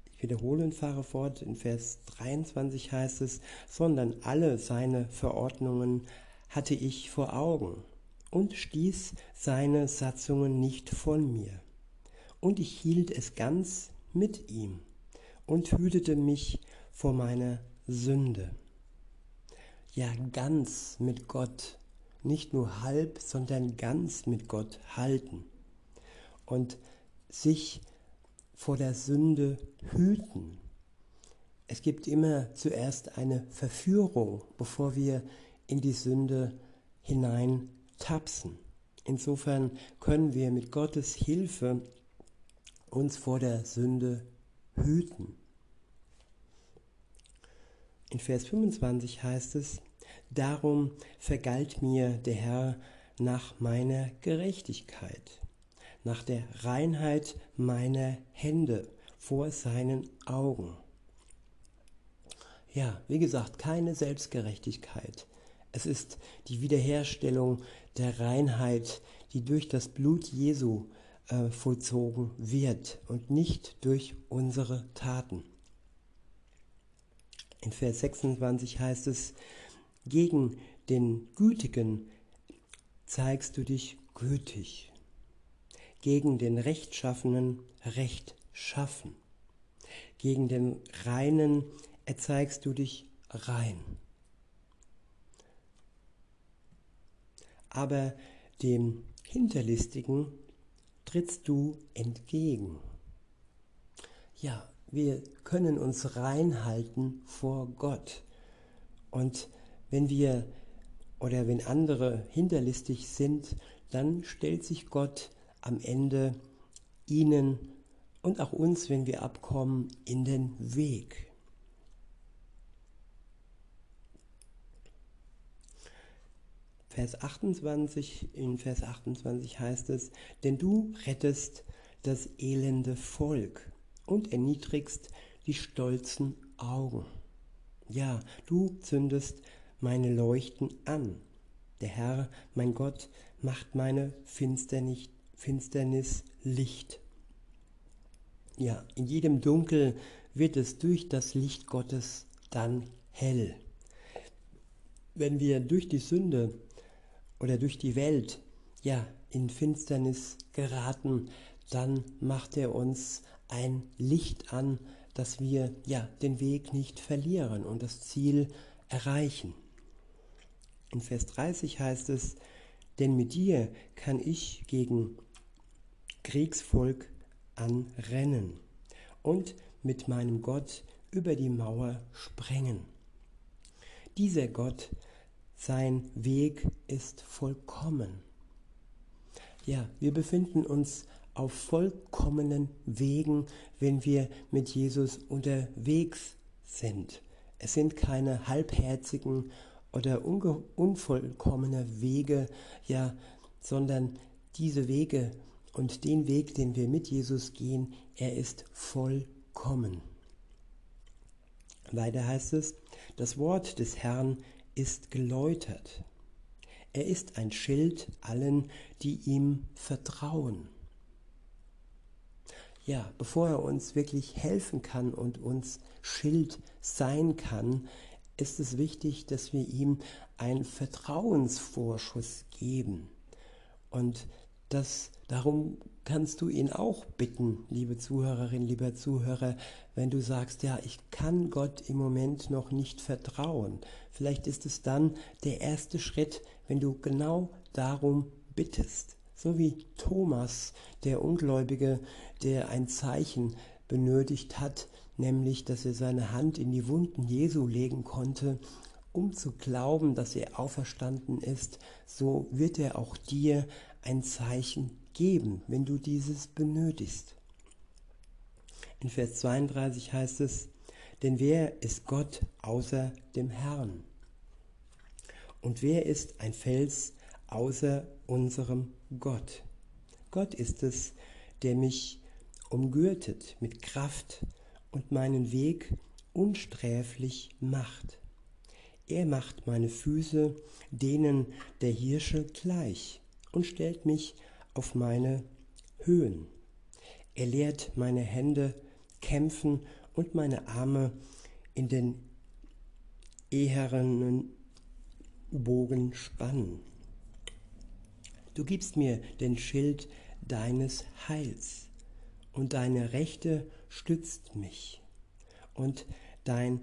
Ich 0.05 0.23
wiederhole 0.23 0.63
und 0.63 0.73
fahre 0.73 1.03
fort. 1.03 1.41
In 1.41 1.55
Vers 1.55 1.99
23 2.17 2.91
heißt 2.91 3.21
es, 3.21 3.41
sondern 3.69 4.15
alle 4.21 4.57
seine 4.57 5.07
Verordnungen 5.09 6.03
hatte 6.49 6.75
ich 6.75 7.09
vor 7.09 7.33
Augen 7.33 7.83
und 8.29 8.53
stieß 8.53 9.13
seine 9.33 9.87
Satzungen 9.87 10.59
nicht 10.59 10.89
von 10.89 11.31
mir. 11.31 11.61
Und 12.43 12.59
ich 12.59 12.77
hielt 12.77 13.09
es 13.09 13.35
ganz 13.35 13.91
mit 14.11 14.51
ihm 14.51 14.81
und 15.45 15.71
hütete 15.71 16.17
mich 16.17 16.59
vor 16.91 17.13
meiner 17.13 17.61
Sünde 17.87 18.51
ja 19.93 20.13
ganz 20.33 20.99
mit 20.99 21.29
Gott, 21.29 21.79
nicht 22.21 22.51
nur 22.53 22.81
halb, 22.81 23.19
sondern 23.21 23.77
ganz 23.77 24.25
mit 24.25 24.49
Gott 24.49 24.81
halten 24.89 25.45
und 26.45 26.77
sich 27.29 27.79
vor 28.53 28.75
der 28.75 28.93
Sünde 28.93 29.57
hüten. 29.91 30.57
Es 31.67 31.81
gibt 31.81 32.09
immer 32.09 32.53
zuerst 32.55 33.17
eine 33.17 33.47
Verführung, 33.51 34.43
bevor 34.57 34.97
wir 34.97 35.23
in 35.67 35.79
die 35.79 35.93
Sünde 35.93 36.51
hinein 37.03 37.69
tapsen. 37.99 38.59
Insofern 39.05 39.71
können 40.01 40.33
wir 40.33 40.51
mit 40.51 40.73
Gottes 40.73 41.15
Hilfe 41.15 41.81
uns 42.95 43.17
vor 43.17 43.39
der 43.39 43.65
Sünde 43.65 44.25
hüten. 44.75 45.35
In 48.09 48.19
Vers 48.19 48.45
25 48.45 49.23
heißt 49.23 49.55
es, 49.55 49.81
Darum 50.29 50.91
vergalt 51.19 51.81
mir 51.81 52.09
der 52.09 52.35
Herr 52.35 52.79
nach 53.19 53.59
meiner 53.59 54.09
Gerechtigkeit, 54.21 55.41
nach 56.03 56.23
der 56.23 56.43
Reinheit 56.63 57.35
meiner 57.55 58.17
Hände 58.31 58.87
vor 59.17 59.51
seinen 59.51 60.09
Augen. 60.25 60.75
Ja, 62.73 63.01
wie 63.07 63.19
gesagt, 63.19 63.59
keine 63.59 63.95
Selbstgerechtigkeit. 63.95 65.27
Es 65.71 65.85
ist 65.85 66.17
die 66.47 66.61
Wiederherstellung 66.61 67.61
der 67.97 68.19
Reinheit, 68.19 69.01
die 69.33 69.45
durch 69.45 69.67
das 69.67 69.87
Blut 69.87 70.25
Jesu 70.25 70.87
äh, 71.27 71.49
vollzogen 71.49 72.31
wird 72.37 72.99
und 73.07 73.29
nicht 73.29 73.77
durch 73.81 74.15
unsere 74.29 74.87
Taten. 74.93 75.43
In 77.61 77.71
Vers 77.71 78.01
26 78.01 78.79
heißt 78.79 79.07
es, 79.07 79.33
gegen 80.05 80.57
den 80.89 81.29
Gütigen 81.35 82.09
zeigst 83.05 83.55
du 83.57 83.63
dich 83.63 83.97
gütig, 84.15 84.91
gegen 86.01 86.37
den 86.37 86.57
Rechtschaffenen 86.57 87.61
rechtschaffen, 87.85 89.15
gegen 90.17 90.49
den 90.49 90.81
Reinen 91.05 91.63
erzeigst 92.05 92.65
du 92.65 92.73
dich 92.73 93.05
rein. 93.29 93.79
Aber 97.69 98.13
dem 98.61 99.03
Hinterlistigen 99.23 100.27
trittst 101.13 101.47
du 101.47 101.77
entgegen. 101.93 102.79
Ja, 104.35 104.67
wir 104.89 105.21
können 105.43 105.77
uns 105.77 106.15
reinhalten 106.15 107.21
vor 107.27 107.67
Gott. 107.77 108.23
Und 109.11 109.47
wenn 109.91 110.09
wir 110.09 110.47
oder 111.19 111.47
wenn 111.47 111.63
andere 111.67 112.25
hinterlistig 112.31 113.09
sind, 113.09 113.57
dann 113.91 114.23
stellt 114.23 114.63
sich 114.63 114.87
Gott 114.87 115.29
am 115.61 115.79
Ende 115.79 116.33
ihnen 117.05 117.59
und 118.23 118.39
auch 118.39 118.51
uns, 118.51 118.89
wenn 118.89 119.05
wir 119.05 119.21
abkommen, 119.21 119.89
in 120.05 120.25
den 120.25 120.55
Weg. 120.57 121.31
Vers 126.93 127.19
28, 127.19 128.35
in 128.35 128.59
Vers 128.59 128.83
28 128.83 129.59
heißt 129.59 129.89
es, 129.89 130.11
denn 130.43 130.59
du 130.59 130.93
rettest 131.07 131.63
das 132.03 132.29
elende 132.37 132.95
Volk 132.95 133.71
und 134.05 134.31
erniedrigst 134.31 135.09
die 135.47 135.55
stolzen 135.55 136.35
Augen. 136.57 137.07
Ja, 137.89 138.19
du 138.45 138.77
zündest 138.79 139.41
meine 139.79 140.13
Leuchten 140.13 140.69
an. 140.85 141.15
Der 141.81 141.89
Herr, 141.89 142.29
mein 142.53 142.75
Gott, 142.75 143.09
macht 143.41 143.73
meine 143.73 144.13
Finsternis, 144.25 146.23
Licht. 146.43 146.99
Ja, 148.59 148.85
in 148.93 149.07
jedem 149.07 149.41
Dunkel 149.41 149.95
wird 150.35 150.57
es 150.57 150.77
durch 150.77 151.09
das 151.09 151.33
Licht 151.33 151.65
Gottes 151.65 152.27
dann 152.51 152.83
hell. 153.09 153.55
Wenn 155.15 155.39
wir 155.39 155.59
durch 155.59 155.89
die 155.89 155.97
Sünde 155.97 156.53
oder 157.43 157.57
durch 157.57 157.77
die 157.77 157.97
Welt 157.97 158.39
ja 158.83 159.05
in 159.29 159.49
Finsternis 159.49 160.37
geraten, 160.53 161.29
dann 161.71 162.05
macht 162.21 162.55
er 162.55 162.73
uns 162.73 163.21
ein 163.49 163.83
Licht 163.97 164.53
an, 164.53 164.79
dass 165.13 165.41
wir 165.41 165.75
ja 165.85 166.07
den 166.21 166.39
Weg 166.39 166.73
nicht 166.73 167.01
verlieren 167.01 167.65
und 167.65 167.83
das 167.83 167.99
Ziel 167.99 168.47
erreichen. 168.87 169.53
In 170.93 171.01
Vers 171.01 171.25
30 171.25 171.81
heißt 171.81 172.07
es, 172.11 172.35
denn 172.99 173.17
mit 173.17 173.33
dir 173.33 173.69
kann 173.95 174.21
ich 174.21 174.63
gegen 174.67 175.17
Kriegsvolk 176.23 177.09
anrennen 177.55 178.53
und 179.21 179.53
mit 179.81 180.07
meinem 180.07 180.41
Gott 180.41 180.85
über 181.11 181.35
die 181.35 181.49
Mauer 181.49 182.01
sprengen. 182.13 182.85
Dieser 184.17 184.47
Gott 184.47 184.89
sein 185.55 186.09
Weg 186.15 186.67
ist 186.87 187.21
vollkommen. 187.21 188.19
Ja, 189.65 189.87
wir 189.99 190.13
befinden 190.13 190.65
uns 190.65 191.05
auf 191.33 191.53
vollkommenen 191.53 192.69
Wegen, 192.85 193.45
wenn 193.79 194.03
wir 194.05 194.29
mit 194.51 194.69
Jesus 194.69 195.19
unterwegs 195.29 196.35
sind. 196.65 197.21
Es 197.59 197.73
sind 197.73 197.95
keine 197.95 198.47
halbherzigen 198.47 199.51
oder 199.91 200.25
unvollkommene 200.25 202.01
Wege, 202.01 202.47
ja, 202.85 203.15
sondern 203.61 204.19
diese 204.55 204.87
Wege 204.87 205.31
und 205.71 206.03
den 206.03 206.27
Weg, 206.27 206.55
den 206.55 206.75
wir 206.75 206.87
mit 206.87 207.09
Jesus 207.09 207.53
gehen, 207.53 207.93
er 208.15 208.35
ist 208.35 208.65
vollkommen. 208.73 210.01
Weiter 211.91 212.27
heißt 212.27 212.53
es, 212.53 212.75
das 213.15 213.37
Wort 213.37 213.79
des 213.79 213.97
Herrn 213.97 214.37
ist 214.75 215.11
geläutert. 215.11 216.03
Er 216.93 217.05
ist 217.05 217.37
ein 217.37 217.51
Schild 217.51 218.07
allen, 218.21 218.69
die 219.01 219.15
ihm 219.25 219.65
vertrauen. 219.75 220.67
Ja, 222.85 223.11
bevor 223.17 223.49
er 223.49 223.63
uns 223.63 223.95
wirklich 223.95 224.35
helfen 224.35 224.81
kann 224.81 225.13
und 225.13 225.37
uns 225.37 225.79
Schild 226.01 226.59
sein 226.81 227.37
kann, 227.37 227.87
ist 228.35 228.59
es 228.59 228.77
wichtig, 228.77 229.25
dass 229.25 229.53
wir 229.53 229.67
ihm 229.67 229.99
einen 230.37 230.65
Vertrauensvorschuss 230.65 232.45
geben. 232.51 233.09
Und 233.89 234.27
das, 234.69 235.11
darum 235.27 235.77
kannst 236.05 236.41
du 236.41 236.49
ihn 236.49 236.71
auch 236.71 237.05
bitten, 237.05 237.65
liebe 237.69 237.97
Zuhörerin, 237.97 238.65
lieber 238.65 238.93
Zuhörer, 238.93 239.55
wenn 239.95 240.09
du 240.09 240.21
sagst, 240.21 240.63
ja, 240.63 240.79
ich 240.83 240.99
kann 241.11 241.49
Gott 241.49 241.81
im 241.89 241.97
Moment 241.97 242.49
noch 242.49 242.71
nicht 242.71 243.01
vertrauen. 243.01 243.79
Vielleicht 244.11 244.47
ist 244.47 244.65
es 244.65 244.81
dann 244.81 245.15
der 245.43 245.61
erste 245.61 245.99
Schritt, 245.99 246.41
wenn 246.67 246.79
du 246.79 246.97
genau 246.99 247.49
darum 247.71 248.31
bittest. 248.55 249.17
So 249.35 249.57
wie 249.57 249.85
Thomas, 249.97 250.73
der 251.03 251.23
Ungläubige, 251.23 251.99
der 252.43 252.69
ein 252.69 252.87
Zeichen 252.87 253.55
benötigt 253.87 254.59
hat, 254.59 254.87
nämlich 255.17 255.65
dass 255.65 255.85
er 255.85 255.93
seine 255.93 256.31
Hand 256.31 256.57
in 256.57 256.71
die 256.71 256.87
Wunden 256.87 257.23
Jesu 257.23 257.67
legen 257.67 258.03
konnte, 258.03 258.59
um 259.11 259.33
zu 259.33 259.51
glauben, 259.51 260.15
dass 260.15 260.35
er 260.35 260.59
auferstanden 260.59 261.39
ist, 261.39 261.79
so 262.05 262.47
wird 262.51 262.79
er 262.79 262.97
auch 262.97 263.15
dir 263.15 263.67
ein 264.01 264.23
Zeichen 264.23 264.91
geben, 265.13 265.61
wenn 265.67 265.85
du 265.85 265.97
dieses 265.97 266.47
benötigst. 266.47 267.35
In 268.99 269.09
Vers 269.09 269.35
32 269.35 270.13
heißt 270.13 270.41
es, 270.41 270.69
denn 271.21 271.39
wer 271.39 271.81
ist 271.81 272.05
Gott 272.05 272.41
außer 272.61 273.11
dem 273.35 273.49
Herrn? 273.49 274.03
Und 275.61 275.81
wer 275.81 276.05
ist 276.05 276.41
ein 276.41 276.53
Fels 276.53 277.13
außer 277.47 278.07
unserem 278.27 278.93
Gott? 279.19 279.63
Gott 280.31 280.53
ist 280.53 280.83
es, 280.83 281.13
der 281.61 281.75
mich 281.75 282.19
umgürtet 282.69 283.55
mit 283.59 283.81
Kraft 283.81 284.45
und 284.91 285.11
meinen 285.11 285.51
Weg 285.51 285.93
unsträflich 286.33 287.49
macht. 287.59 288.19
Er 289.07 289.25
macht 289.25 289.67
meine 289.67 289.89
Füße 289.89 290.55
denen 290.91 291.47
der 291.81 291.91
Hirsche 291.91 292.45
gleich 292.45 293.21
und 293.51 293.65
stellt 293.65 294.05
mich 294.05 294.35
auf 294.73 294.95
meine 294.95 295.43
Höhen. 295.99 296.47
Er 297.35 297.45
lehrt 297.47 297.91
meine 297.95 298.21
Hände 298.21 298.75
kämpfen 299.21 299.81
und 300.13 300.35
meine 300.35 300.67
Arme 300.67 301.11
in 301.73 301.89
den 301.89 302.15
ehernen 303.49 304.51
Bogen 305.51 306.13
spannen. 306.13 306.79
Du 308.53 308.63
gibst 308.65 308.97
mir 308.97 309.21
den 309.39 309.57
Schild 309.57 310.07
deines 310.41 311.05
Heils 311.27 311.87
und 312.51 312.73
deine 312.73 313.13
Rechte 313.13 313.65
stützt 313.89 314.55
mich 314.55 315.01
und 315.73 316.05
dein, 316.43 316.81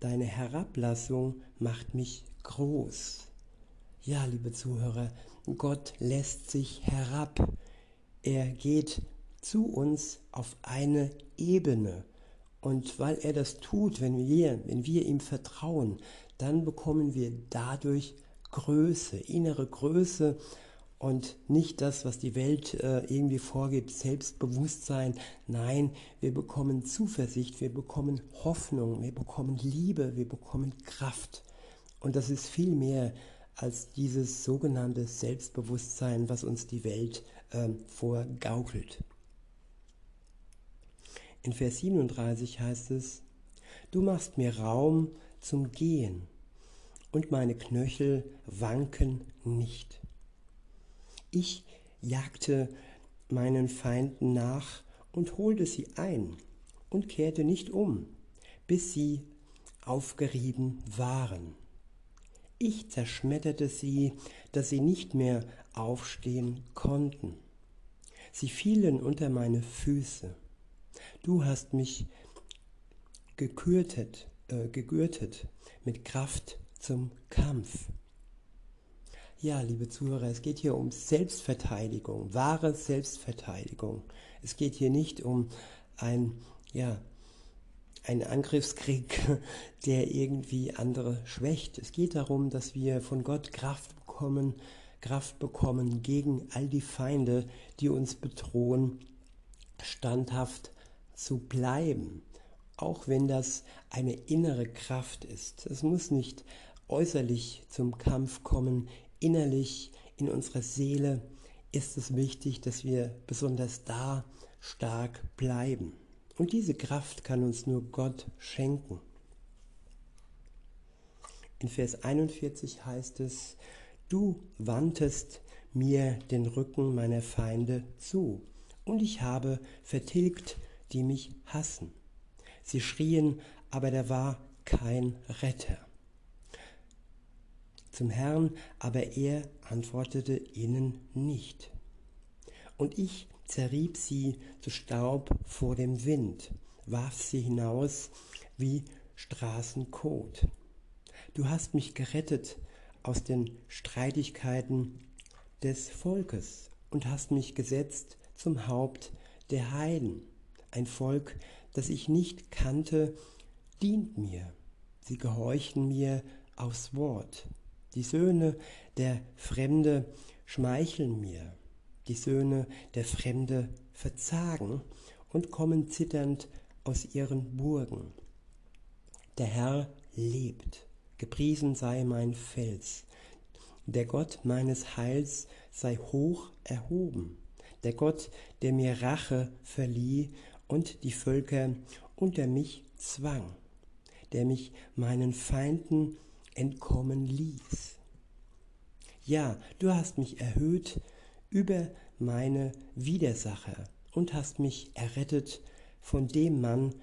deine 0.00 0.24
Herablassung 0.24 1.42
macht 1.58 1.94
mich 1.94 2.24
groß. 2.42 3.28
Ja, 4.02 4.24
liebe 4.26 4.52
Zuhörer, 4.52 5.12
Gott 5.56 5.94
lässt 5.98 6.50
sich 6.50 6.82
herab. 6.84 7.48
Er 8.22 8.46
geht 8.48 9.02
zu 9.40 9.66
uns 9.66 10.20
auf 10.32 10.56
eine 10.62 11.10
Ebene 11.36 12.04
Und 12.60 12.98
weil 12.98 13.18
er 13.22 13.32
das 13.32 13.60
tut, 13.60 14.00
wenn 14.00 14.26
wir, 14.26 14.60
wenn 14.66 14.84
wir 14.84 15.06
ihm 15.06 15.20
vertrauen, 15.20 15.98
dann 16.38 16.64
bekommen 16.64 17.14
wir 17.14 17.32
dadurch 17.50 18.14
Größe, 18.50 19.16
innere 19.16 19.66
Größe 19.66 20.36
und 20.98 21.36
nicht 21.46 21.80
das, 21.80 22.04
was 22.04 22.18
die 22.18 22.34
Welt 22.34 22.74
äh, 22.74 23.04
irgendwie 23.06 23.38
vorgibt, 23.38 23.90
Selbstbewusstsein. 23.90 25.14
Nein, 25.46 25.92
wir 26.20 26.34
bekommen 26.34 26.84
Zuversicht, 26.84 27.60
wir 27.60 27.72
bekommen 27.72 28.20
Hoffnung, 28.42 29.02
wir 29.02 29.14
bekommen 29.14 29.56
Liebe, 29.62 30.16
wir 30.16 30.28
bekommen 30.28 30.74
Kraft. 30.84 31.44
Und 32.00 32.16
das 32.16 32.30
ist 32.30 32.46
viel 32.46 32.72
mehr 32.72 33.12
als 33.58 33.90
dieses 33.90 34.44
sogenannte 34.44 35.08
Selbstbewusstsein, 35.08 36.28
was 36.28 36.44
uns 36.44 36.68
die 36.68 36.84
Welt 36.84 37.24
äh, 37.50 37.68
vorgaukelt. 37.88 39.02
In 41.42 41.52
Vers 41.52 41.78
37 41.78 42.60
heißt 42.60 42.92
es, 42.92 43.22
Du 43.90 44.00
machst 44.00 44.38
mir 44.38 44.58
Raum 44.58 45.10
zum 45.40 45.72
Gehen 45.72 46.28
und 47.10 47.32
meine 47.32 47.56
Knöchel 47.56 48.22
wanken 48.46 49.22
nicht. 49.44 50.00
Ich 51.32 51.64
jagte 52.00 52.68
meinen 53.28 53.68
Feinden 53.68 54.34
nach 54.34 54.84
und 55.10 55.36
holte 55.36 55.66
sie 55.66 55.88
ein 55.96 56.36
und 56.90 57.08
kehrte 57.08 57.42
nicht 57.42 57.70
um, 57.70 58.06
bis 58.68 58.92
sie 58.92 59.24
aufgerieben 59.84 60.78
waren. 60.96 61.57
Ich 62.58 62.90
zerschmetterte 62.90 63.68
sie, 63.68 64.14
dass 64.50 64.68
sie 64.68 64.80
nicht 64.80 65.14
mehr 65.14 65.44
aufstehen 65.74 66.64
konnten. 66.74 67.34
Sie 68.32 68.48
fielen 68.48 69.00
unter 69.00 69.30
meine 69.30 69.62
Füße. 69.62 70.34
Du 71.22 71.44
hast 71.44 71.72
mich 71.72 72.06
gekürtet, 73.36 74.28
äh, 74.48 74.68
gegürtet 74.68 75.46
mit 75.84 76.04
Kraft 76.04 76.58
zum 76.80 77.12
Kampf. 77.30 77.88
Ja, 79.40 79.60
liebe 79.60 79.88
Zuhörer, 79.88 80.26
es 80.26 80.42
geht 80.42 80.58
hier 80.58 80.74
um 80.74 80.90
Selbstverteidigung, 80.90 82.34
wahre 82.34 82.74
Selbstverteidigung. 82.74 84.02
Es 84.42 84.56
geht 84.56 84.74
hier 84.74 84.90
nicht 84.90 85.20
um 85.20 85.48
ein, 85.96 86.32
ja, 86.72 87.00
einen 88.08 88.22
Angriffskrieg, 88.22 89.20
der 89.86 90.10
irgendwie 90.10 90.74
andere 90.74 91.20
schwächt. 91.24 91.78
Es 91.78 91.92
geht 91.92 92.14
darum, 92.14 92.50
dass 92.50 92.74
wir 92.74 93.00
von 93.00 93.22
Gott 93.22 93.52
Kraft 93.52 93.94
bekommen, 93.96 94.54
Kraft 95.00 95.38
bekommen 95.38 96.02
gegen 96.02 96.48
all 96.52 96.66
die 96.66 96.80
Feinde, 96.80 97.46
die 97.80 97.88
uns 97.88 98.14
bedrohen, 98.14 98.98
standhaft 99.82 100.72
zu 101.14 101.38
bleiben. 101.38 102.22
Auch 102.76 103.08
wenn 103.08 103.28
das 103.28 103.64
eine 103.90 104.14
innere 104.14 104.66
Kraft 104.66 105.24
ist. 105.24 105.66
Es 105.66 105.82
muss 105.82 106.10
nicht 106.10 106.44
äußerlich 106.88 107.64
zum 107.68 107.98
Kampf 107.98 108.42
kommen, 108.42 108.88
innerlich 109.20 109.92
in 110.16 110.28
unserer 110.28 110.62
Seele 110.62 111.22
ist 111.70 111.96
es 111.96 112.16
wichtig, 112.16 112.60
dass 112.60 112.84
wir 112.84 113.14
besonders 113.26 113.84
da 113.84 114.24
stark 114.60 115.22
bleiben. 115.36 115.92
Und 116.38 116.52
diese 116.52 116.74
Kraft 116.74 117.24
kann 117.24 117.42
uns 117.42 117.66
nur 117.66 117.82
Gott 117.82 118.26
schenken. 118.38 119.00
In 121.58 121.68
Vers 121.68 122.04
41 122.04 122.86
heißt 122.86 123.20
es, 123.20 123.56
du 124.08 124.40
wandtest 124.58 125.42
mir 125.74 126.18
den 126.30 126.46
Rücken 126.46 126.94
meiner 126.94 127.20
Feinde 127.20 127.84
zu, 127.98 128.40
und 128.84 129.02
ich 129.02 129.20
habe 129.20 129.60
vertilgt, 129.82 130.56
die 130.92 131.02
mich 131.02 131.32
hassen. 131.44 131.92
Sie 132.62 132.80
schrien, 132.80 133.40
aber 133.70 133.90
da 133.90 134.08
war 134.08 134.40
kein 134.64 135.16
Retter 135.42 135.76
zum 137.98 138.10
Herrn, 138.10 138.54
aber 138.78 139.16
er 139.16 139.42
antwortete 139.68 140.36
ihnen 140.36 141.00
nicht. 141.14 141.70
Und 142.76 142.96
ich 142.96 143.26
zerrieb 143.48 143.96
sie 143.96 144.38
zu 144.60 144.70
Staub 144.70 145.30
vor 145.44 145.74
dem 145.74 146.04
Wind, 146.04 146.52
warf 146.86 147.20
sie 147.20 147.40
hinaus 147.40 148.10
wie 148.56 148.84
Straßenkot. 149.16 150.46
Du 151.34 151.48
hast 151.48 151.74
mich 151.74 151.94
gerettet 151.94 152.58
aus 153.02 153.24
den 153.24 153.50
Streitigkeiten 153.66 155.00
des 155.62 155.88
Volkes 155.88 156.70
und 156.90 157.06
hast 157.06 157.30
mich 157.30 157.54
gesetzt 157.54 158.18
zum 158.36 158.68
Haupt 158.68 159.12
der 159.50 159.72
Heiden. 159.72 160.22
Ein 160.70 160.86
Volk, 160.86 161.36
das 161.72 161.88
ich 161.88 162.08
nicht 162.08 162.50
kannte, 162.50 163.16
dient 163.82 164.18
mir. 164.18 164.52
Sie 165.00 165.16
gehorchen 165.16 165.88
mir 165.88 166.22
aufs 166.54 166.94
Wort. 166.94 167.48
Die 167.94 168.02
Söhne 168.02 168.56
der 168.98 169.22
Fremde 169.36 170.04
schmeicheln 170.44 171.20
mir. 171.20 171.57
Die 172.08 172.14
Söhne 172.14 172.66
der 172.94 173.04
Fremde 173.04 173.68
verzagen 173.92 174.80
und 175.30 175.50
kommen 175.50 175.88
zitternd 175.88 176.48
aus 176.84 177.14
ihren 177.14 177.56
Burgen. 177.56 178.12
Der 179.36 179.46
Herr 179.46 179.92
lebt, 180.16 180.86
gepriesen 181.18 181.74
sei 181.74 182.04
mein 182.04 182.34
Fels. 182.34 183.04
Der 183.86 184.06
Gott 184.06 184.40
meines 184.42 184.96
Heils 184.96 185.48
sei 185.70 185.96
hoch 185.96 186.50
erhoben. 186.64 187.38
Der 187.82 187.92
Gott, 187.92 188.30
der 188.62 188.72
mir 188.72 189.02
Rache 189.02 189.52
verlieh 189.62 190.30
und 190.66 191.04
die 191.04 191.12
Völker 191.12 191.74
unter 192.16 192.46
mich 192.46 192.84
zwang, 192.96 193.54
der 194.32 194.44
mich 194.44 194.72
meinen 194.96 195.32
Feinden 195.32 196.16
entkommen 196.54 197.26
ließ. 197.26 197.96
Ja, 199.24 199.58
du 199.78 199.94
hast 199.94 200.18
mich 200.18 200.40
erhöht 200.40 201.00
über 201.50 201.88
meine 202.18 202.72
Widersacher 202.94 203.84
und 204.12 204.34
hast 204.34 204.58
mich 204.58 204.90
errettet 204.94 205.60
von 206.00 206.28
dem 206.28 206.60
Mann, 206.60 206.94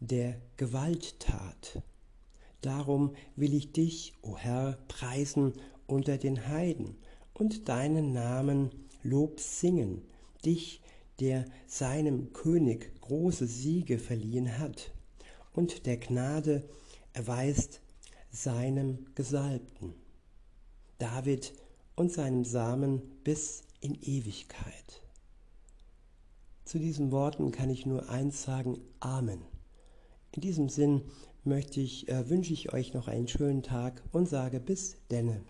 der 0.00 0.40
Gewalt 0.56 1.18
tat. 1.20 1.82
Darum 2.60 3.14
will 3.36 3.54
ich 3.54 3.72
dich, 3.72 4.14
o 4.22 4.30
oh 4.30 4.36
Herr, 4.38 4.78
preisen 4.88 5.52
unter 5.86 6.16
den 6.16 6.48
Heiden 6.48 6.96
und 7.34 7.68
deinen 7.68 8.12
Namen 8.12 8.70
Lob 9.02 9.38
singen, 9.40 10.02
dich, 10.44 10.80
der 11.20 11.44
seinem 11.66 12.32
König 12.32 13.00
große 13.02 13.46
Siege 13.46 13.98
verliehen 13.98 14.58
hat 14.58 14.92
und 15.52 15.86
der 15.86 15.98
Gnade 15.98 16.68
erweist 17.12 17.80
seinem 18.30 19.06
Gesalbten, 19.14 19.94
David 20.98 21.52
und 21.94 22.12
seinem 22.12 22.44
Samen 22.44 23.02
bis 23.22 23.63
in 23.84 23.94
Ewigkeit. 24.00 25.02
Zu 26.64 26.78
diesen 26.78 27.12
Worten 27.12 27.52
kann 27.52 27.68
ich 27.68 27.84
nur 27.84 28.08
eins 28.08 28.42
sagen, 28.42 28.78
Amen. 28.98 29.42
In 30.32 30.40
diesem 30.40 30.70
Sinn 30.70 31.02
möchte 31.44 31.80
ich, 31.80 32.08
äh, 32.08 32.30
wünsche 32.30 32.54
ich 32.54 32.72
euch 32.72 32.94
noch 32.94 33.08
einen 33.08 33.28
schönen 33.28 33.62
Tag 33.62 34.02
und 34.10 34.26
sage 34.26 34.58
bis 34.58 34.96
denne. 35.10 35.42